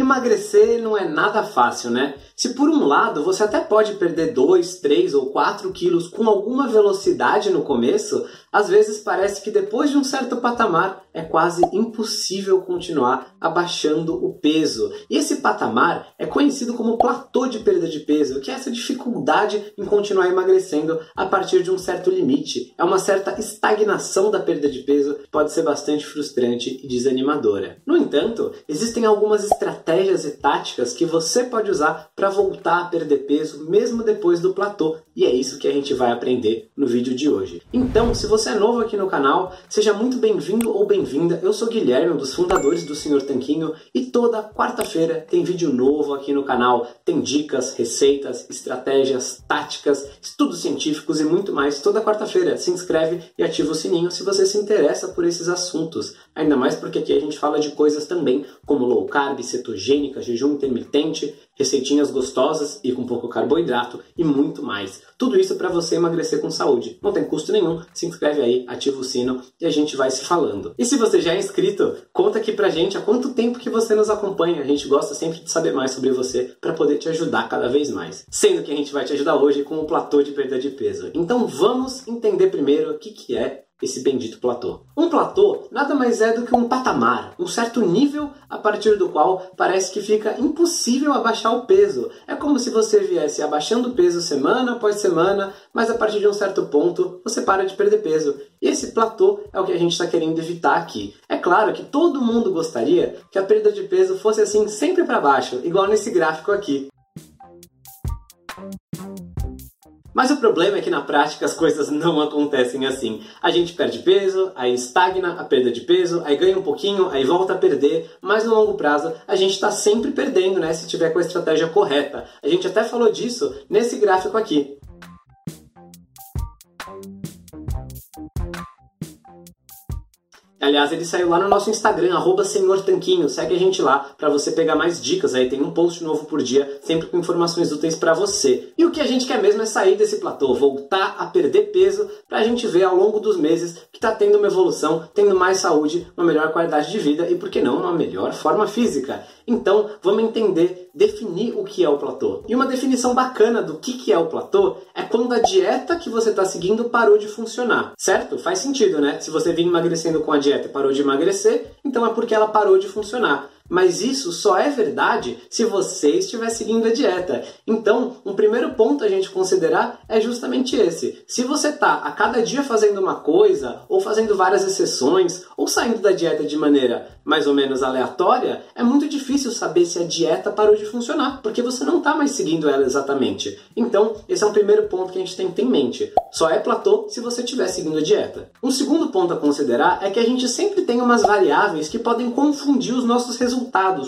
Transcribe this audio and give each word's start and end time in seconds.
Emagrecer 0.00 0.82
não 0.82 0.96
é 0.96 1.08
nada 1.08 1.42
fácil, 1.42 1.90
né? 1.90 2.14
Se 2.36 2.50
por 2.54 2.68
um 2.68 2.86
lado 2.86 3.22
você 3.24 3.42
até 3.42 3.60
pode 3.60 3.94
perder 3.94 4.32
2, 4.32 4.76
3 4.76 5.14
ou 5.14 5.26
4 5.26 5.72
quilos 5.72 6.08
com 6.08 6.28
alguma 6.28 6.68
velocidade 6.68 7.50
no 7.50 7.62
começo, 7.62 8.24
às 8.52 8.68
vezes 8.68 8.98
parece 8.98 9.42
que 9.42 9.50
depois 9.50 9.90
de 9.90 9.96
um 9.96 10.04
certo 10.04 10.36
patamar 10.38 11.04
é 11.12 11.22
quase 11.22 11.62
impossível 11.72 12.60
continuar 12.62 13.34
abaixando 13.40 14.14
o 14.14 14.34
peso. 14.34 14.92
E 15.10 15.16
esse 15.16 15.36
patamar 15.36 16.12
é 16.18 16.26
conhecido 16.26 16.74
como 16.74 16.98
platô 16.98 17.46
de 17.46 17.58
perda 17.60 17.88
de 17.88 18.00
peso, 18.00 18.40
que 18.40 18.50
é 18.50 18.54
essa 18.54 18.70
dificuldade 18.70 19.72
em 19.76 19.84
continuar 19.84 20.28
emagrecendo 20.28 21.00
a 21.16 21.26
partir 21.26 21.62
de 21.62 21.70
um 21.70 21.78
certo 21.78 22.10
limite. 22.10 22.74
É 22.78 22.84
uma 22.84 22.98
certa 22.98 23.38
estagnação 23.38 24.30
da 24.30 24.40
perda 24.40 24.68
de 24.68 24.80
peso 24.80 25.18
pode 25.30 25.52
ser 25.52 25.62
bastante 25.62 26.06
frustrante 26.06 26.80
e 26.82 26.88
desanimadora. 26.88 27.78
No 27.86 27.96
entanto, 27.96 28.52
existem 28.68 29.04
algumas 29.04 29.44
estratégias 29.44 30.24
e 30.24 30.32
táticas 30.32 30.92
que 30.92 31.04
você 31.04 31.44
pode 31.44 31.70
usar 31.70 32.10
para 32.14 32.30
voltar 32.30 32.80
a 32.80 32.84
perder 32.84 33.18
peso 33.26 33.68
mesmo 33.68 34.02
depois 34.02 34.40
do 34.40 34.54
platô, 34.54 34.96
e 35.14 35.24
é 35.24 35.34
isso 35.34 35.58
que 35.58 35.66
a 35.66 35.72
gente 35.72 35.92
vai 35.94 36.12
aprender 36.12 36.70
no 36.76 36.86
vídeo 36.86 37.14
de 37.14 37.28
hoje. 37.28 37.60
Então, 37.72 38.14
se 38.14 38.26
você 38.26 38.37
é 38.46 38.54
novo 38.54 38.80
aqui 38.80 38.96
no 38.96 39.08
canal, 39.08 39.52
seja 39.68 39.92
muito 39.92 40.18
bem-vindo 40.18 40.70
ou 40.70 40.86
bem-vinda. 40.86 41.40
Eu 41.42 41.52
sou 41.52 41.66
Guilherme, 41.66 42.12
um 42.12 42.16
dos 42.16 42.34
fundadores 42.34 42.84
do 42.84 42.94
Senhor 42.94 43.20
Tanquinho, 43.22 43.74
e 43.92 44.06
toda 44.06 44.44
quarta-feira 44.44 45.26
tem 45.28 45.42
vídeo 45.42 45.72
novo 45.72 46.14
aqui 46.14 46.32
no 46.32 46.44
canal. 46.44 46.86
Tem 47.04 47.20
dicas, 47.20 47.74
receitas, 47.74 48.48
estratégias, 48.48 49.42
táticas, 49.48 50.08
estudos 50.22 50.60
científicos 50.60 51.20
e 51.20 51.24
muito 51.24 51.52
mais. 51.52 51.80
Toda 51.80 52.00
quarta-feira 52.00 52.56
se 52.56 52.70
inscreve 52.70 53.24
e 53.36 53.42
ativa 53.42 53.72
o 53.72 53.74
sininho 53.74 54.10
se 54.10 54.22
você 54.22 54.46
se 54.46 54.56
interessa 54.56 55.08
por 55.08 55.24
esses 55.24 55.48
assuntos. 55.48 56.14
Ainda 56.32 56.56
mais 56.56 56.76
porque 56.76 57.00
aqui 57.00 57.12
a 57.12 57.20
gente 57.20 57.36
fala 57.36 57.58
de 57.58 57.72
coisas 57.72 58.06
também 58.06 58.46
como 58.64 58.84
low 58.84 59.04
carb, 59.06 59.42
cetogênica, 59.42 60.22
jejum 60.22 60.52
intermitente, 60.52 61.34
receitinhas 61.58 62.10
gostosas 62.10 62.80
e 62.84 62.92
com 62.92 63.04
pouco 63.04 63.28
carboidrato 63.28 64.00
e 64.16 64.22
muito 64.22 64.62
mais. 64.62 65.02
Tudo 65.18 65.38
isso 65.38 65.56
para 65.56 65.68
você 65.68 65.96
emagrecer 65.96 66.40
com 66.40 66.50
saúde. 66.50 66.98
Não 67.02 67.12
tem 67.12 67.24
custo 67.24 67.50
nenhum, 67.50 67.82
se 67.92 68.06
inscreve 68.06 68.40
aí, 68.40 68.64
ativa 68.68 69.00
o 69.00 69.04
sino 69.04 69.42
e 69.60 69.66
a 69.66 69.70
gente 69.70 69.96
vai 69.96 70.10
se 70.10 70.24
falando. 70.24 70.74
E 70.78 70.84
se 70.84 70.96
você 70.96 71.20
já 71.20 71.34
é 71.34 71.38
inscrito, 71.38 71.96
conta 72.12 72.38
aqui 72.38 72.52
pra 72.52 72.70
gente 72.70 72.96
há 72.96 73.00
quanto 73.00 73.34
tempo 73.34 73.58
que 73.58 73.68
você 73.68 73.94
nos 73.94 74.08
acompanha. 74.08 74.62
A 74.62 74.66
gente 74.66 74.86
gosta 74.86 75.14
sempre 75.14 75.40
de 75.40 75.50
saber 75.50 75.72
mais 75.72 75.90
sobre 75.90 76.12
você 76.12 76.54
para 76.60 76.72
poder 76.72 76.98
te 76.98 77.08
ajudar 77.08 77.48
cada 77.48 77.68
vez 77.68 77.90
mais. 77.90 78.24
Sendo 78.30 78.62
que 78.62 78.72
a 78.72 78.76
gente 78.76 78.92
vai 78.92 79.04
te 79.04 79.12
ajudar 79.12 79.36
hoje 79.36 79.64
com 79.64 79.78
o 79.78 79.86
platô 79.86 80.22
de 80.22 80.30
perda 80.32 80.58
de 80.58 80.70
peso. 80.70 81.10
Então 81.14 81.46
vamos 81.46 82.06
entender 82.06 82.48
primeiro 82.48 82.92
o 82.92 82.98
que, 82.98 83.10
que 83.10 83.36
é 83.36 83.64
esse 83.82 84.02
bendito 84.02 84.40
platô. 84.40 84.80
Um 84.96 85.08
platô 85.08 85.68
nada 85.70 85.94
mais 85.94 86.20
é 86.20 86.32
do 86.32 86.44
que 86.44 86.54
um 86.54 86.68
patamar, 86.68 87.34
um 87.38 87.46
certo 87.46 87.80
nível 87.80 88.30
a 88.50 88.58
partir 88.58 88.96
do 88.96 89.08
qual 89.08 89.50
parece 89.56 89.92
que 89.92 90.00
fica 90.00 90.38
impossível 90.38 91.12
abaixar 91.12 91.54
o 91.54 91.66
peso. 91.66 92.10
É 92.26 92.34
como 92.34 92.58
se 92.58 92.70
você 92.70 93.00
viesse 93.00 93.42
abaixando 93.42 93.90
o 93.90 93.94
peso 93.94 94.20
semana 94.20 94.72
após 94.72 94.96
semana, 94.96 95.52
mas 95.72 95.90
a 95.90 95.94
partir 95.94 96.18
de 96.18 96.28
um 96.28 96.32
certo 96.32 96.66
ponto 96.66 97.20
você 97.24 97.42
para 97.42 97.64
de 97.64 97.74
perder 97.74 97.98
peso. 97.98 98.36
E 98.60 98.68
esse 98.68 98.92
platô 98.92 99.40
é 99.52 99.60
o 99.60 99.64
que 99.64 99.72
a 99.72 99.78
gente 99.78 99.92
está 99.92 100.06
querendo 100.06 100.38
evitar 100.38 100.76
aqui. 100.76 101.14
É 101.28 101.36
claro 101.36 101.72
que 101.72 101.84
todo 101.84 102.20
mundo 102.20 102.52
gostaria 102.52 103.16
que 103.30 103.38
a 103.38 103.44
perda 103.44 103.70
de 103.70 103.84
peso 103.84 104.18
fosse 104.18 104.40
assim 104.40 104.66
sempre 104.66 105.04
para 105.04 105.20
baixo, 105.20 105.60
igual 105.64 105.86
nesse 105.86 106.10
gráfico 106.10 106.50
aqui. 106.50 106.88
Mas 110.14 110.30
o 110.30 110.38
problema 110.38 110.78
é 110.78 110.80
que 110.80 110.90
na 110.90 111.00
prática 111.00 111.44
as 111.44 111.54
coisas 111.54 111.90
não 111.90 112.20
acontecem 112.20 112.86
assim. 112.86 113.22
A 113.42 113.50
gente 113.50 113.74
perde 113.74 114.00
peso, 114.00 114.50
aí 114.56 114.74
estagna 114.74 115.34
a 115.34 115.44
perda 115.44 115.70
de 115.70 115.82
peso, 115.82 116.22
aí 116.24 116.36
ganha 116.36 116.58
um 116.58 116.62
pouquinho, 116.62 117.08
aí 117.10 117.24
volta 117.24 117.52
a 117.52 117.58
perder, 117.58 118.10
mas 118.20 118.44
no 118.44 118.54
longo 118.54 118.74
prazo 118.74 119.12
a 119.26 119.36
gente 119.36 119.52
está 119.52 119.70
sempre 119.70 120.10
perdendo, 120.10 120.58
né? 120.58 120.72
Se 120.72 120.88
tiver 120.88 121.10
com 121.10 121.18
a 121.18 121.22
estratégia 121.22 121.68
correta. 121.68 122.24
A 122.42 122.48
gente 122.48 122.66
até 122.66 122.82
falou 122.84 123.12
disso 123.12 123.54
nesse 123.68 123.98
gráfico 123.98 124.36
aqui. 124.36 124.78
Aliás, 130.68 130.92
ele 130.92 131.06
saiu 131.06 131.30
lá 131.30 131.38
no 131.38 131.48
nosso 131.48 131.70
Instagram, 131.70 132.14
arroba 132.14 132.44
Senhor 132.44 132.82
Tanquinho. 132.82 133.26
Segue 133.26 133.54
a 133.54 133.58
gente 133.58 133.80
lá 133.80 134.10
para 134.18 134.28
você 134.28 134.52
pegar 134.52 134.76
mais 134.76 135.02
dicas. 135.02 135.34
Aí 135.34 135.48
tem 135.48 135.62
um 135.62 135.70
post 135.70 136.04
novo 136.04 136.26
por 136.26 136.42
dia, 136.42 136.78
sempre 136.82 137.06
com 137.06 137.16
informações 137.16 137.72
úteis 137.72 137.96
para 137.96 138.12
você. 138.12 138.68
E 138.76 138.84
o 138.84 138.90
que 138.90 139.00
a 139.00 139.06
gente 139.06 139.26
quer 139.26 139.40
mesmo 139.40 139.62
é 139.62 139.66
sair 139.66 139.96
desse 139.96 140.18
platô, 140.18 140.52
voltar 140.52 141.16
a 141.18 141.24
perder 141.24 141.72
peso, 141.72 142.06
para 142.28 142.38
a 142.38 142.44
gente 142.44 142.66
ver 142.66 142.84
ao 142.84 142.94
longo 142.94 143.18
dos 143.18 143.38
meses 143.38 143.78
que 143.90 143.96
está 143.96 144.12
tendo 144.12 144.36
uma 144.36 144.46
evolução, 144.46 145.08
tendo 145.14 145.34
mais 145.34 145.56
saúde, 145.56 146.06
uma 146.14 146.26
melhor 146.26 146.52
qualidade 146.52 146.90
de 146.90 146.98
vida 146.98 147.26
e, 147.30 147.34
por 147.34 147.48
que 147.48 147.62
não, 147.62 147.78
uma 147.78 147.92
melhor 147.92 148.34
forma 148.34 148.66
física. 148.66 149.24
Então, 149.48 149.88
vamos 150.02 150.24
entender, 150.24 150.90
definir 150.94 151.54
o 151.56 151.64
que 151.64 151.82
é 151.82 151.88
o 151.88 151.96
platô. 151.96 152.44
E 152.46 152.54
uma 152.54 152.66
definição 152.66 153.14
bacana 153.14 153.62
do 153.62 153.78
que, 153.78 153.94
que 153.94 154.12
é 154.12 154.18
o 154.18 154.26
platô 154.26 154.76
é 154.94 155.02
quando 155.02 155.32
a 155.32 155.38
dieta 155.38 155.96
que 155.96 156.10
você 156.10 156.28
está 156.28 156.44
seguindo 156.44 156.90
parou 156.90 157.16
de 157.16 157.26
funcionar, 157.26 157.94
certo? 157.96 158.38
Faz 158.38 158.58
sentido, 158.58 159.00
né? 159.00 159.18
Se 159.20 159.30
você 159.30 159.54
vinha 159.54 159.68
emagrecendo 159.68 160.20
com 160.20 160.32
a 160.32 160.38
dieta 160.38 160.68
e 160.68 160.70
parou 160.70 160.92
de 160.92 161.00
emagrecer, 161.00 161.72
então 161.82 162.04
é 162.04 162.10
porque 162.10 162.34
ela 162.34 162.48
parou 162.48 162.78
de 162.78 162.88
funcionar. 162.88 163.48
Mas 163.68 164.00
isso 164.00 164.32
só 164.32 164.56
é 164.56 164.70
verdade 164.70 165.38
se 165.50 165.64
você 165.64 166.10
estiver 166.10 166.48
seguindo 166.50 166.86
a 166.86 166.92
dieta. 166.92 167.44
Então, 167.66 168.16
um 168.24 168.34
primeiro 168.34 168.74
ponto 168.74 169.04
a 169.04 169.08
gente 169.08 169.30
considerar 169.30 170.00
é 170.08 170.20
justamente 170.20 170.76
esse. 170.76 171.22
Se 171.26 171.44
você 171.44 171.68
está 171.68 171.94
a 171.94 172.12
cada 172.12 172.42
dia 172.42 172.62
fazendo 172.62 173.00
uma 173.00 173.16
coisa, 173.16 173.82
ou 173.88 174.00
fazendo 174.00 174.36
várias 174.36 174.64
exceções, 174.64 175.44
ou 175.56 175.66
saindo 175.66 175.98
da 175.98 176.12
dieta 176.12 176.44
de 176.44 176.56
maneira 176.56 177.08
mais 177.24 177.46
ou 177.46 177.52
menos 177.52 177.82
aleatória, 177.82 178.62
é 178.74 178.82
muito 178.82 179.06
difícil 179.06 179.50
saber 179.50 179.84
se 179.84 179.98
a 179.98 180.04
dieta 180.04 180.50
parou 180.50 180.74
de 180.74 180.86
funcionar, 180.86 181.42
porque 181.42 181.60
você 181.60 181.84
não 181.84 181.98
está 181.98 182.14
mais 182.14 182.30
seguindo 182.30 182.70
ela 182.70 182.86
exatamente. 182.86 183.58
Então, 183.76 184.16
esse 184.26 184.42
é 184.42 184.46
um 184.46 184.52
primeiro 184.52 184.84
ponto 184.84 185.12
que 185.12 185.18
a 185.18 185.20
gente 185.20 185.36
tem 185.36 185.48
que 185.48 185.54
ter 185.54 185.62
em 185.62 185.68
mente. 185.68 186.10
Só 186.30 186.48
é 186.48 186.58
platô 186.58 187.06
se 187.10 187.20
você 187.20 187.42
estiver 187.42 187.68
seguindo 187.68 187.98
a 187.98 188.02
dieta. 188.02 188.50
Um 188.62 188.70
segundo 188.70 189.08
ponto 189.08 189.34
a 189.34 189.36
considerar 189.36 189.98
é 190.02 190.10
que 190.10 190.18
a 190.18 190.24
gente 190.24 190.48
sempre 190.48 190.82
tem 190.82 191.02
umas 191.02 191.22
variáveis 191.22 191.88
que 191.88 191.98
podem 191.98 192.30
confundir 192.30 192.94
os 192.94 193.04
nossos 193.04 193.36
resultados. 193.36 193.57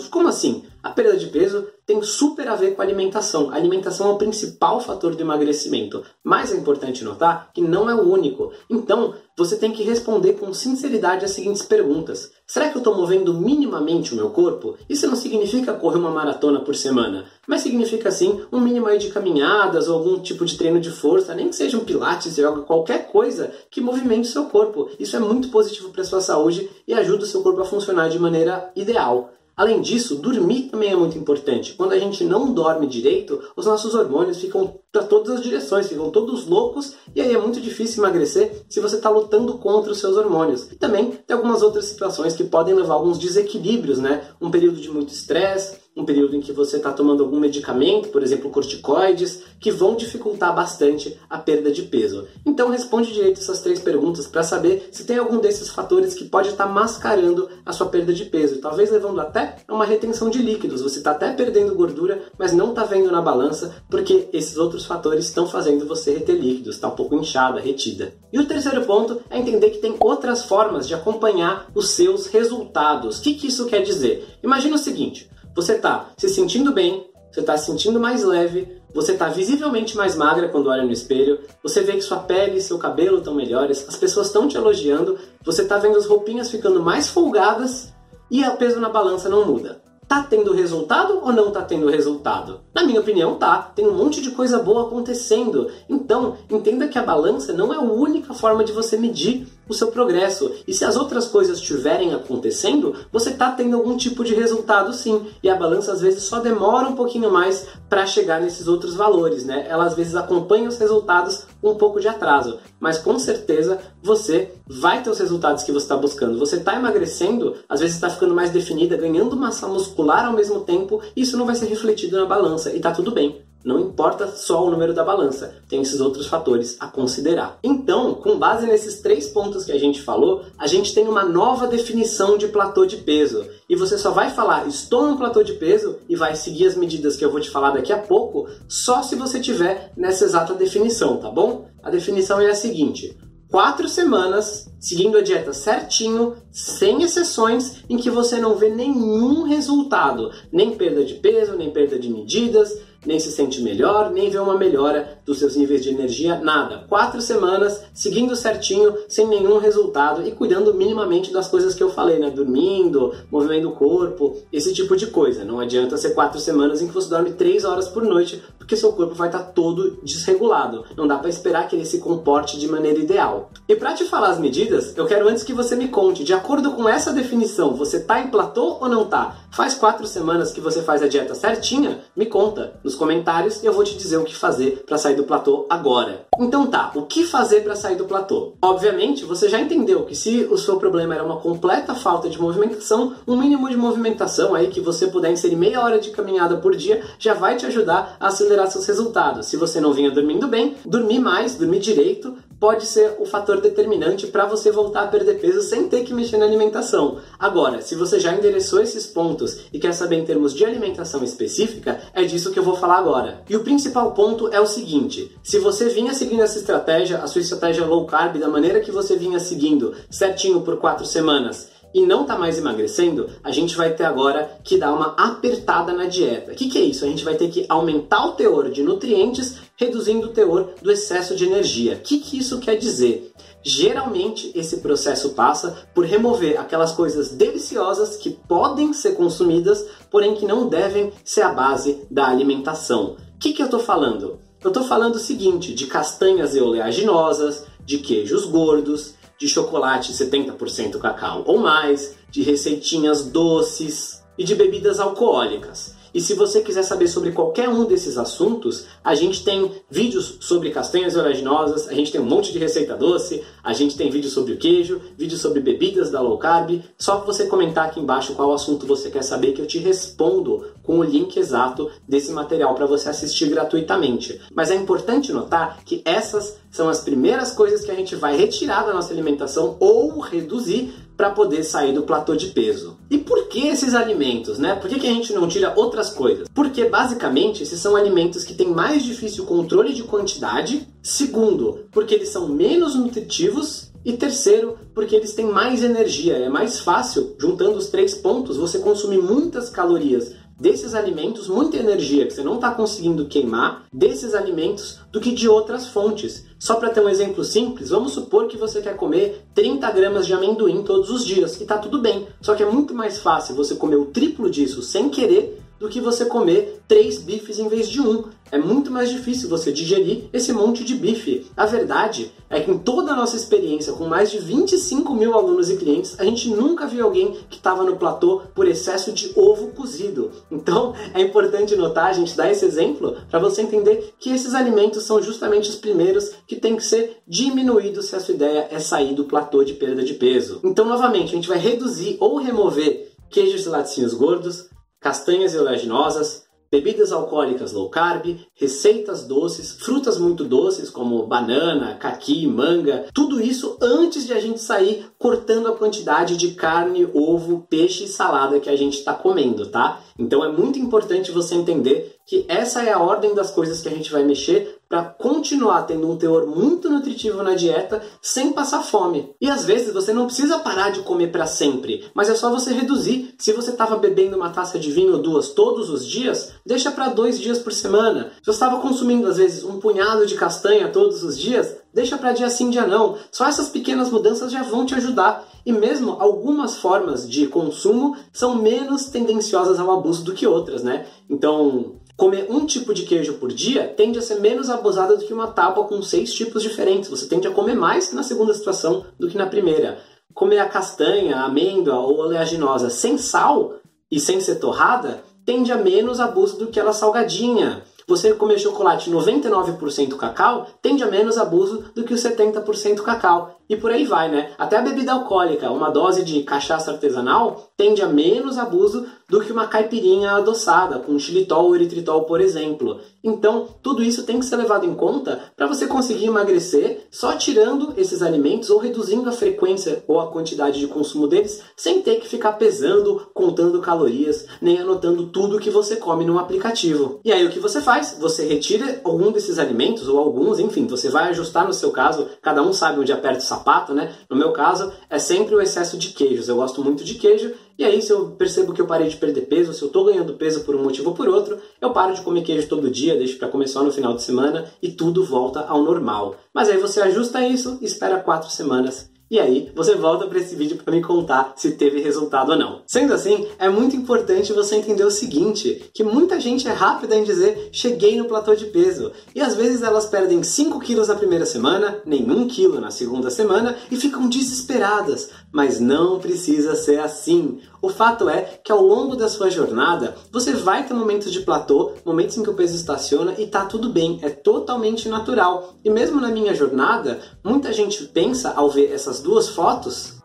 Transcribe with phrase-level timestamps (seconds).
[0.09, 0.63] Como assim?
[0.83, 3.51] A perda de peso tem super a ver com a alimentação.
[3.51, 7.93] A alimentação é o principal fator do emagrecimento, mas é importante notar que não é
[7.93, 8.51] o único.
[8.67, 13.33] Então, você tem que responder com sinceridade as seguintes perguntas: Será que eu estou movendo
[13.33, 14.75] minimamente o meu corpo?
[14.89, 19.09] Isso não significa correr uma maratona por semana, mas significa sim um mínimo aí de
[19.09, 23.11] caminhadas ou algum tipo de treino de força, nem que seja um pilates, yoga, qualquer
[23.11, 24.89] coisa que movimente o seu corpo.
[24.99, 28.17] Isso é muito positivo para sua saúde e ajuda o seu corpo a funcionar de
[28.17, 29.29] maneira ideal.
[29.55, 31.73] Além disso, dormir também é muito importante.
[31.73, 36.09] Quando a gente não dorme direito, os nossos hormônios ficam para todas as direções, ficam
[36.09, 40.17] todos loucos e aí é muito difícil emagrecer se você está lutando contra os seus
[40.17, 40.71] hormônios.
[40.71, 44.27] E também tem algumas outras situações que podem levar a alguns desequilíbrios, né?
[44.41, 48.23] Um período de muito estresse, um período em que você está tomando algum medicamento, por
[48.23, 52.27] exemplo, corticoides, que vão dificultar bastante a perda de peso.
[52.45, 56.49] Então responde direito essas três perguntas para saber se tem algum desses fatores que pode
[56.49, 60.41] estar tá mascarando a sua perda de peso, talvez levando até a uma retenção de
[60.41, 60.81] líquidos.
[60.81, 65.25] Você está até perdendo gordura, mas não está vendo na balança porque esses outros fatores
[65.25, 68.13] estão fazendo você reter líquidos, está um pouco inchada, retida.
[68.31, 73.19] E o terceiro ponto é entender que tem outras formas de acompanhar os seus resultados.
[73.19, 74.37] O que, que isso quer dizer?
[74.41, 79.13] Imagina o seguinte: você está se sentindo bem, você está se sentindo mais leve, você
[79.13, 82.77] está visivelmente mais magra quando olha no espelho, você vê que sua pele e seu
[82.77, 87.07] cabelo estão melhores, as pessoas estão te elogiando, você está vendo as roupinhas ficando mais
[87.07, 87.93] folgadas
[88.29, 89.81] e o peso na balança não muda.
[90.07, 92.59] Tá tendo resultado ou não tá tendo resultado?
[92.75, 93.71] Na minha opinião, tá.
[93.73, 95.71] Tem um monte de coisa boa acontecendo.
[95.87, 99.87] Então, entenda que a balança não é a única forma de você medir o seu
[99.87, 100.51] progresso.
[100.67, 105.27] E se as outras coisas estiverem acontecendo, você está tendo algum tipo de resultado sim.
[105.41, 109.45] E a balança às vezes só demora um pouquinho mais para chegar nesses outros valores,
[109.45, 109.65] né?
[109.67, 114.51] Ela às vezes acompanha os resultados com um pouco de atraso, mas com certeza você
[114.67, 116.39] vai ter os resultados que você está buscando.
[116.39, 121.01] Você está emagrecendo, às vezes está ficando mais definida, ganhando massa muscular ao mesmo tempo,
[121.15, 123.50] isso não vai ser refletido na balança e tá tudo bem.
[123.63, 127.59] Não importa só o número da balança, tem esses outros fatores a considerar.
[127.63, 131.67] Então, com base nesses três pontos que a gente falou, a gente tem uma nova
[131.67, 133.45] definição de platô de peso.
[133.69, 137.15] E você só vai falar estou no platô de peso e vai seguir as medidas
[137.15, 141.17] que eu vou te falar daqui a pouco, só se você tiver nessa exata definição,
[141.17, 141.65] tá bom?
[141.83, 143.17] A definição é a seguinte:
[143.49, 150.31] quatro semanas seguindo a dieta certinho, sem exceções, em que você não vê nenhum resultado,
[150.51, 154.57] nem perda de peso, nem perda de medidas nem se sente melhor, nem vê uma
[154.57, 156.85] melhora dos seus níveis de energia, nada.
[156.87, 162.19] Quatro semanas seguindo certinho, sem nenhum resultado e cuidando minimamente das coisas que eu falei,
[162.19, 162.29] né?
[162.29, 165.43] Dormindo, movimento do corpo, esse tipo de coisa.
[165.43, 168.93] Não adianta ser quatro semanas em que você dorme três horas por noite, porque seu
[168.93, 170.85] corpo vai estar todo desregulado.
[170.95, 173.51] Não dá para esperar que ele se comporte de maneira ideal.
[173.67, 176.71] E para te falar as medidas, eu quero antes que você me conte, de acordo
[176.71, 179.37] com essa definição, você tá em platô ou não tá?
[179.51, 181.99] Faz quatro semanas que você faz a dieta certinha?
[182.15, 185.23] Me conta nos comentários e eu vou te dizer o que fazer para sair do
[185.23, 186.25] platô agora.
[186.39, 188.53] Então tá, o que fazer para sair do platô?
[188.61, 193.13] Obviamente, você já entendeu que se o seu problema era uma completa falta de movimentação,
[193.27, 197.01] um mínimo de movimentação aí que você puder inserir meia hora de caminhada por dia
[197.17, 199.45] já vai te ajudar a acelerar seus resultados.
[199.45, 204.27] Se você não vinha dormindo bem, dormir mais, dormir direito, pode ser o fator determinante
[204.27, 207.17] para você voltar a perder peso sem ter que mexer na alimentação.
[207.39, 211.99] Agora, se você já endereçou esses pontos e quer saber em termos de alimentação específica,
[212.13, 213.41] é disso que eu vou falar agora.
[213.49, 217.41] E o principal ponto é o seguinte: se você vinha seguindo essa estratégia, a sua
[217.41, 222.21] estratégia low carb, da maneira que você vinha seguindo certinho por quatro semanas, e não
[222.21, 226.51] está mais emagrecendo, a gente vai ter agora que dar uma apertada na dieta.
[226.51, 227.03] O que, que é isso?
[227.03, 231.35] A gente vai ter que aumentar o teor de nutrientes, reduzindo o teor do excesso
[231.35, 231.95] de energia.
[231.95, 233.31] O que, que isso quer dizer?
[233.63, 240.47] Geralmente, esse processo passa por remover aquelas coisas deliciosas que podem ser consumidas, porém que
[240.47, 243.17] não devem ser a base da alimentação.
[243.35, 244.39] O que, que eu estou falando?
[244.63, 251.43] Eu estou falando o seguinte: de castanhas oleaginosas, de queijos gordos, de chocolate 70% cacau
[251.47, 255.95] ou mais, de receitinhas doces e de bebidas alcoólicas.
[256.13, 260.71] E se você quiser saber sobre qualquer um desses assuntos, a gente tem vídeos sobre
[260.71, 264.53] castanhas oleaginosas, a gente tem um monte de receita doce, a gente tem vídeo sobre
[264.53, 266.81] o queijo, vídeo sobre bebidas da low carb.
[266.97, 270.99] Só você comentar aqui embaixo qual assunto você quer saber que eu te respondo com
[270.99, 274.41] o link exato desse material para você assistir gratuitamente.
[274.53, 278.85] Mas é importante notar que essas são as primeiras coisas que a gente vai retirar
[278.85, 282.97] da nossa alimentação ou reduzir para poder sair do platô de peso.
[283.07, 284.73] E por que esses alimentos, né?
[284.73, 286.47] Por que, que a gente não tira outras coisas?
[286.51, 290.87] Porque basicamente esses são alimentos que têm mais difícil controle de quantidade.
[291.03, 293.91] Segundo, porque eles são menos nutritivos.
[294.03, 296.33] E terceiro, porque eles têm mais energia.
[296.33, 302.27] É mais fácil, juntando os três pontos, você consumir muitas calorias desses alimentos, muita energia
[302.27, 306.45] que você não está conseguindo queimar desses alimentos do que de outras fontes.
[306.59, 310.33] Só para ter um exemplo simples, vamos supor que você quer comer 30 gramas de
[310.33, 312.27] amendoim todos os dias e está tudo bem.
[312.39, 315.99] Só que é muito mais fácil você comer o triplo disso sem querer do que
[315.99, 318.25] você comer três bifes em vez de um.
[318.51, 321.47] É muito mais difícil você digerir esse monte de bife.
[321.57, 325.69] A verdade é que em toda a nossa experiência com mais de 25 mil alunos
[325.69, 329.69] e clientes, a gente nunca viu alguém que estava no platô por excesso de ovo
[329.69, 330.29] cozido.
[330.51, 335.03] Então é importante notar, a gente dar esse exemplo para você entender que esses alimentos
[335.03, 339.15] são justamente os primeiros que têm que ser diminuídos se a sua ideia é sair
[339.15, 340.59] do platô de perda de peso.
[340.63, 344.69] Então, novamente, a gente vai reduzir ou remover queijos e laticínios gordos,
[345.01, 353.07] castanhas oleaginosas, bebidas alcoólicas low carb, receitas doces, frutas muito doces como banana, caqui, manga,
[353.13, 358.07] tudo isso antes de a gente sair cortando a quantidade de carne, ovo, peixe e
[358.07, 359.99] salada que a gente está comendo, tá?
[360.17, 363.91] Então é muito importante você entender que essa é a ordem das coisas que a
[363.91, 369.33] gente vai mexer para continuar tendo um teor muito nutritivo na dieta sem passar fome.
[369.39, 372.73] E às vezes você não precisa parar de comer para sempre, mas é só você
[372.73, 373.33] reduzir.
[373.39, 377.07] Se você estava bebendo uma taça de vinho ou duas todos os dias, deixa para
[377.07, 378.33] dois dias por semana.
[378.39, 382.33] Se você estava consumindo às vezes um punhado de castanha todos os dias, deixa para
[382.33, 383.15] dia sim, dia não.
[383.31, 385.47] Só essas pequenas mudanças já vão te ajudar.
[385.65, 391.05] E mesmo algumas formas de consumo são menos tendenciosas ao abuso do que outras, né?
[391.29, 395.33] Então, comer um tipo de queijo por dia tende a ser menos abusada do que
[395.33, 397.09] uma tábua com seis tipos diferentes.
[397.09, 399.97] Você tende a comer mais na segunda situação do que na primeira.
[400.31, 403.73] Comer a castanha, a amêndoa ou oleaginosa sem sal
[404.11, 407.81] e sem ser torrada tende a menos abuso do que ela salgadinha.
[408.07, 413.59] Você comer chocolate 99% cacau tende a menos abuso do que o 70% cacau.
[413.71, 414.51] E por aí vai, né?
[414.57, 419.49] Até a bebida alcoólica, uma dose de cachaça artesanal, tende a menos abuso do que
[419.49, 422.99] uma caipirinha adoçada, com xilitol ou eritritol, por exemplo.
[423.23, 427.93] Então, tudo isso tem que ser levado em conta para você conseguir emagrecer só tirando
[427.95, 432.27] esses alimentos ou reduzindo a frequência ou a quantidade de consumo deles, sem ter que
[432.27, 437.21] ficar pesando, contando calorias, nem anotando tudo que você come no aplicativo.
[437.23, 438.17] E aí o que você faz?
[438.19, 442.61] Você retira algum desses alimentos ou alguns, enfim, você vai ajustar no seu caso, cada
[442.61, 444.13] um sabe onde aperta o sapato, né?
[444.29, 446.49] No meu caso, é sempre o excesso de queijos.
[446.49, 449.41] Eu gosto muito de queijo e aí, se eu percebo que eu parei de perder
[449.41, 452.21] peso, se eu estou ganhando peso por um motivo ou por outro, eu paro de
[452.21, 455.61] comer queijo todo dia, deixo para comer só no final de semana e tudo volta
[455.61, 456.35] ao normal.
[456.53, 460.77] Mas aí você ajusta isso espera quatro semanas e aí você volta para esse vídeo
[460.83, 462.81] para me contar se teve resultado ou não.
[462.85, 467.23] Sendo assim, é muito importante você entender o seguinte, que muita gente é rápida em
[467.23, 471.45] dizer cheguei no platô de peso, e às vezes elas perdem 5 quilos na primeira
[471.45, 477.61] semana, 1 quilo na segunda semana e ficam desesperadas, mas não precisa ser assim.
[477.81, 481.93] O fato é que ao longo da sua jornada, você vai ter momentos de platô,
[482.05, 485.73] momentos em que o peso estaciona e tá tudo bem, é totalmente natural.
[485.83, 490.21] E mesmo na minha jornada, muita gente pensa ao ver essas duas fotos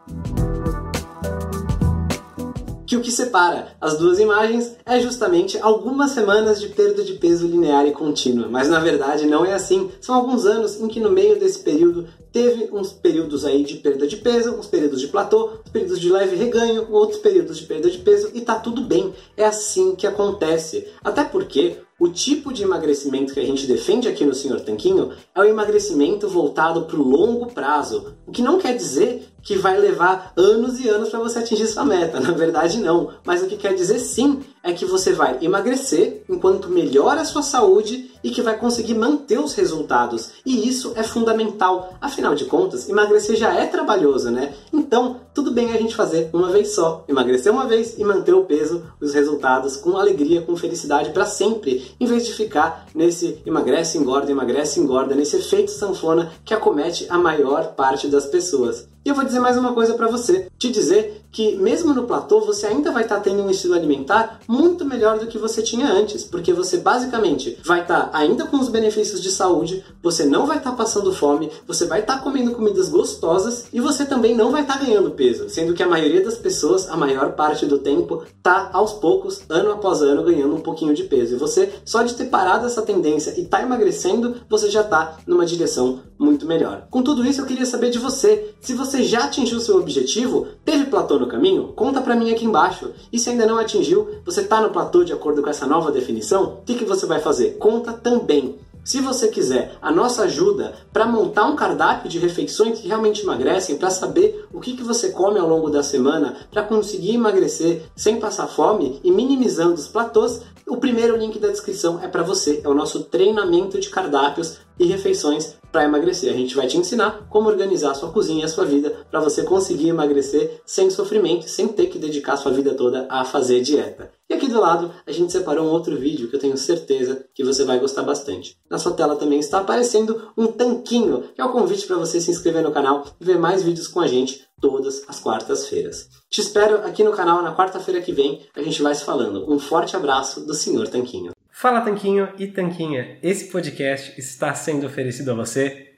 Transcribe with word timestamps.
que 2.87 2.97
o 2.97 3.00
que 3.00 3.11
separa 3.11 3.76
as 3.81 3.99
duas 3.99 4.19
imagens 4.19 4.76
é 4.87 5.00
justamente 5.00 5.59
algumas 5.59 6.12
semanas 6.12 6.61
de 6.61 6.69
perda 6.69 7.02
de 7.02 7.14
peso 7.14 7.47
linear 7.47 7.87
e 7.87 7.93
contínua. 7.93 8.49
Mas 8.49 8.69
na 8.69 8.78
verdade 8.78 9.26
não 9.26 9.45
é 9.45 9.52
assim. 9.52 9.90
São 10.00 10.14
alguns 10.14 10.47
anos 10.47 10.81
em 10.81 10.88
que 10.88 11.00
no 11.00 11.11
meio 11.11 11.38
desse 11.38 11.59
período 11.59 12.07
teve 12.33 12.69
uns 12.73 12.93
períodos 12.93 13.45
aí 13.45 13.64
de 13.64 13.76
perda 13.76 14.07
de 14.07 14.16
peso, 14.16 14.55
uns 14.55 14.66
períodos 14.66 15.00
de 15.00 15.09
platô, 15.09 15.50
uns 15.64 15.71
períodos 15.71 15.99
de 15.99 16.11
leve 16.11 16.37
reganho, 16.37 16.87
outros 16.90 17.21
períodos 17.21 17.59
de 17.59 17.64
perda 17.64 17.90
de 17.90 17.99
peso 17.99 18.31
e 18.35 18.40
tá 18.40 18.57
tudo 18.57 18.83
bem. 18.83 19.12
É 19.37 19.45
assim 19.45 19.95
que 19.95 20.07
acontece. 20.07 20.87
Até 21.02 21.25
porque 21.25 21.78
o 21.99 22.09
tipo 22.09 22.52
de 22.52 22.62
emagrecimento 22.62 23.33
que 23.33 23.40
a 23.40 23.45
gente 23.45 23.66
defende 23.66 24.07
aqui 24.07 24.23
no 24.23 24.35
Senhor 24.35 24.61
Tanquinho 24.61 25.12
é 25.35 25.40
o 25.40 25.45
emagrecimento 25.45 26.28
voltado 26.28 26.85
para 26.85 26.99
o 26.99 27.09
longo 27.09 27.47
prazo, 27.47 28.14
o 28.26 28.31
que 28.31 28.43
não 28.43 28.59
quer 28.59 28.76
dizer 28.76 29.26
que 29.46 29.56
vai 29.56 29.78
levar 29.78 30.32
anos 30.36 30.80
e 30.80 30.88
anos 30.88 31.08
para 31.08 31.20
você 31.20 31.38
atingir 31.38 31.68
sua 31.68 31.84
meta, 31.84 32.18
na 32.20 32.32
verdade 32.32 32.80
não, 32.80 33.10
mas 33.24 33.42
o 33.42 33.46
que 33.46 33.56
quer 33.56 33.74
dizer 33.74 34.00
sim 34.00 34.40
é 34.60 34.72
que 34.72 34.84
você 34.84 35.12
vai 35.12 35.38
emagrecer 35.40 36.24
enquanto 36.28 36.68
melhora 36.68 37.20
a 37.20 37.24
sua 37.24 37.42
saúde 37.42 38.10
e 38.24 38.30
que 38.30 38.42
vai 38.42 38.58
conseguir 38.58 38.94
manter 38.94 39.38
os 39.38 39.54
resultados. 39.54 40.30
E 40.44 40.68
isso 40.68 40.92
é 40.96 41.04
fundamental. 41.04 41.94
Afinal 42.00 42.34
de 42.34 42.46
contas, 42.46 42.88
emagrecer 42.88 43.36
já 43.36 43.54
é 43.54 43.66
trabalhoso, 43.66 44.32
né? 44.32 44.52
Então, 44.72 45.20
tudo 45.32 45.52
bem 45.52 45.72
a 45.72 45.76
gente 45.76 45.94
fazer 45.94 46.28
uma 46.32 46.50
vez 46.50 46.74
só. 46.74 47.04
Emagrecer 47.06 47.52
uma 47.52 47.68
vez 47.68 47.96
e 47.96 48.02
manter 48.02 48.34
o 48.34 48.44
peso, 48.44 48.82
os 49.00 49.14
resultados 49.14 49.76
com 49.76 49.96
alegria, 49.96 50.42
com 50.42 50.56
felicidade 50.56 51.10
para 51.10 51.24
sempre, 51.24 51.94
em 52.00 52.06
vez 52.06 52.26
de 52.26 52.32
ficar 52.32 52.86
nesse 52.92 53.40
emagrece, 53.46 53.96
engorda, 53.96 54.32
emagrece, 54.32 54.80
engorda, 54.80 55.14
nesse 55.14 55.36
efeito 55.36 55.70
sanfona 55.70 56.32
que 56.44 56.52
acomete 56.52 57.06
a 57.08 57.16
maior 57.16 57.74
parte 57.74 58.09
das 58.09 58.26
pessoas. 58.26 58.88
E 59.07 59.09
eu 59.09 59.14
vou 59.14 59.25
dizer 59.25 59.38
mais 59.38 59.57
uma 59.57 59.73
coisa 59.73 59.95
para 59.95 60.09
você, 60.09 60.49
te 60.59 60.69
dizer 60.69 61.23
que 61.37 61.55
mesmo 61.57 61.92
no 61.92 62.05
platô 62.05 62.40
você 62.40 62.66
ainda 62.66 62.90
vai 62.90 63.03
estar 63.03 63.16
tá 63.16 63.20
tendo 63.20 63.42
um 63.42 63.51
estilo 63.51 63.75
alimentar 63.75 64.40
muito 64.49 64.87
melhor 64.87 65.18
do 65.18 65.27
que 65.27 65.37
você 65.37 65.61
tinha 65.61 65.87
antes, 65.87 66.25
porque 66.25 66.51
você 66.51 66.79
basicamente 66.79 67.59
vai 67.62 67.83
estar 67.83 68.05
tá 68.05 68.18
ainda 68.18 68.46
com 68.46 68.57
os 68.57 68.70
benefícios 68.70 69.20
de 69.22 69.31
saúde, 69.31 69.85
você 70.03 70.25
não 70.25 70.46
vai 70.46 70.57
estar 70.57 70.70
tá 70.70 70.77
passando 70.77 71.12
fome, 71.12 71.51
você 71.66 71.85
vai 71.85 72.01
estar 72.01 72.16
tá 72.16 72.22
comendo 72.22 72.53
comidas 72.53 72.88
gostosas 72.88 73.66
e 73.70 73.83
você 73.83 74.07
também 74.07 74.35
não 74.35 74.51
vai 74.51 74.62
estar 74.62 74.79
tá 74.79 74.85
ganhando 74.87 75.11
peso, 75.11 75.51
sendo 75.51 75.75
que 75.75 75.83
a 75.83 75.88
maioria 75.88 76.25
das 76.25 76.38
pessoas, 76.38 76.88
a 76.88 76.96
maior 76.96 77.33
parte 77.33 77.66
do 77.66 77.81
tempo, 77.81 78.25
tá 78.42 78.70
aos 78.72 78.94
poucos, 78.94 79.42
ano 79.51 79.72
após 79.72 80.01
ano, 80.01 80.22
ganhando 80.22 80.55
um 80.55 80.61
pouquinho 80.61 80.94
de 80.94 81.05
peso. 81.05 81.35
E 81.35 81.38
você, 81.38 81.70
só 81.85 82.03
de 82.03 82.14
ter 82.14 82.31
parado 82.31 82.64
essa 82.64 82.81
tendência 82.81 83.38
e 83.38 83.44
tá 83.44 83.61
emagrecendo, 83.61 84.37
você 84.49 84.70
já 84.70 84.83
tá 84.83 85.18
numa 85.27 85.44
direção 85.44 86.01
muito 86.18 86.46
melhor. 86.46 86.87
Com 86.90 87.03
tudo 87.03 87.27
isso, 87.27 87.42
eu 87.42 87.46
queria 87.46 87.66
saber 87.66 87.90
de 87.90 87.99
você. 87.99 88.55
Se 88.61 88.72
você 88.72 89.03
já 89.03 89.25
atingiu 89.25 89.61
seu 89.61 89.77
objetivo, 89.77 90.46
teve 90.64 90.87
platô 90.87 91.18
no 91.18 91.25
caminho? 91.28 91.72
Conta 91.74 92.00
para 92.00 92.16
mim 92.16 92.30
aqui 92.30 92.44
embaixo. 92.44 92.92
E 93.12 93.18
se 93.18 93.30
ainda 93.30 93.46
não 93.46 93.58
atingiu, 93.58 94.08
você 94.24 94.40
está 94.40 94.60
no 94.60 94.70
platô 94.70 95.04
de 95.04 95.12
acordo 95.12 95.42
com 95.42 95.50
essa 95.50 95.66
nova 95.66 95.90
definição? 95.90 96.44
O 96.44 96.64
que, 96.64 96.74
que 96.74 96.84
você 96.84 97.06
vai 97.06 97.20
fazer? 97.20 97.56
Conta 97.58 97.92
também. 97.92 98.56
Se 98.86 99.00
você 99.00 99.26
quiser 99.26 99.76
a 99.82 99.90
nossa 99.90 100.22
ajuda 100.22 100.72
para 100.92 101.06
montar 101.06 101.46
um 101.46 101.56
cardápio 101.56 102.08
de 102.08 102.20
refeições 102.20 102.78
que 102.78 102.86
realmente 102.86 103.22
emagrecem, 103.22 103.76
para 103.76 103.90
saber 103.90 104.46
o 104.52 104.60
que, 104.60 104.76
que 104.76 104.84
você 104.84 105.08
come 105.08 105.40
ao 105.40 105.48
longo 105.48 105.68
da 105.68 105.82
semana, 105.82 106.36
para 106.52 106.62
conseguir 106.62 107.16
emagrecer 107.16 107.82
sem 107.96 108.20
passar 108.20 108.46
fome 108.46 109.00
e 109.02 109.10
minimizando 109.10 109.74
os 109.74 109.88
platôs, 109.88 110.40
o 110.68 110.79
primeiro 110.79 111.16
link 111.16 111.38
da 111.38 111.48
descrição 111.48 112.02
é 112.02 112.09
para 112.09 112.22
você. 112.22 112.61
É 112.64 112.68
o 112.68 112.74
nosso 112.74 113.05
treinamento 113.05 113.79
de 113.79 113.88
cardápios 113.88 114.59
e 114.79 114.87
refeições 114.87 115.57
para 115.70 115.85
emagrecer. 115.85 116.33
A 116.33 116.37
gente 116.37 116.57
vai 116.57 116.66
te 116.66 116.76
ensinar 116.76 117.26
como 117.31 117.48
organizar 117.48 117.92
a 117.92 117.94
sua 117.94 118.11
cozinha 118.11 118.42
e 118.42 118.44
a 118.44 118.48
sua 118.48 118.64
vida 118.64 118.92
para 119.11 119.20
você 119.20 119.42
conseguir 119.42 119.88
emagrecer 119.88 120.61
sem 120.66 120.90
sofrimento, 120.90 121.48
sem 121.48 121.68
ter 121.68 121.87
que 121.87 121.98
dedicar 121.98 122.33
a 122.33 122.37
sua 122.37 122.52
vida 122.52 122.74
toda 122.74 123.07
a 123.09 123.24
fazer 123.24 123.61
dieta. 123.61 124.11
E 124.29 124.35
aqui 124.35 124.48
do 124.48 124.61
lado 124.61 124.90
a 125.07 125.12
gente 125.12 125.33
separou 125.33 125.66
um 125.66 125.70
outro 125.70 125.96
vídeo 125.96 126.29
que 126.29 126.37
eu 126.37 126.40
tenho 126.40 126.57
certeza 126.57 127.24
que 127.35 127.44
você 127.44 127.64
vai 127.64 127.79
gostar 127.79 128.02
bastante. 128.02 128.57
Na 128.68 128.79
sua 128.79 128.92
tela 128.92 129.16
também 129.16 129.38
está 129.38 129.61
aparecendo 129.61 130.33
um 130.37 130.46
tanquinho, 130.46 131.24
que 131.35 131.40
é 131.40 131.44
o 131.44 131.52
convite 131.52 131.87
para 131.87 131.96
você 131.96 132.20
se 132.20 132.31
inscrever 132.31 132.62
no 132.62 132.72
canal 132.72 133.05
e 133.20 133.24
ver 133.24 133.38
mais 133.38 133.62
vídeos 133.62 133.87
com 133.87 134.00
a 134.00 134.07
gente 134.07 134.45
todas 134.61 135.05
as 135.09 135.21
quartas-feiras. 135.21 136.09
Te 136.31 136.40
espero 136.40 136.87
aqui 136.87 137.05
no 137.05 137.12
canal 137.12 137.42
na 137.42 137.55
quarta-feira 137.55 138.01
que 138.01 138.12
vem, 138.12 138.47
a 138.55 138.62
gente 138.62 138.83
vai 138.83 138.95
se 138.95 139.05
falando. 139.05 139.51
Um 139.53 139.59
forte 139.59 139.97
abraço 139.97 140.47
do 140.47 140.55
Senhor 140.55 140.88
Tanquinho. 140.88 141.33
Fala 141.51 141.81
Tanquinho 141.81 142.29
e 142.38 142.47
Tanquinha, 142.47 143.19
esse 143.23 143.51
podcast 143.51 144.12
está 144.19 144.55
sendo 144.55 144.87
oferecido 144.87 145.31
a 145.31 145.35
você 145.35 145.86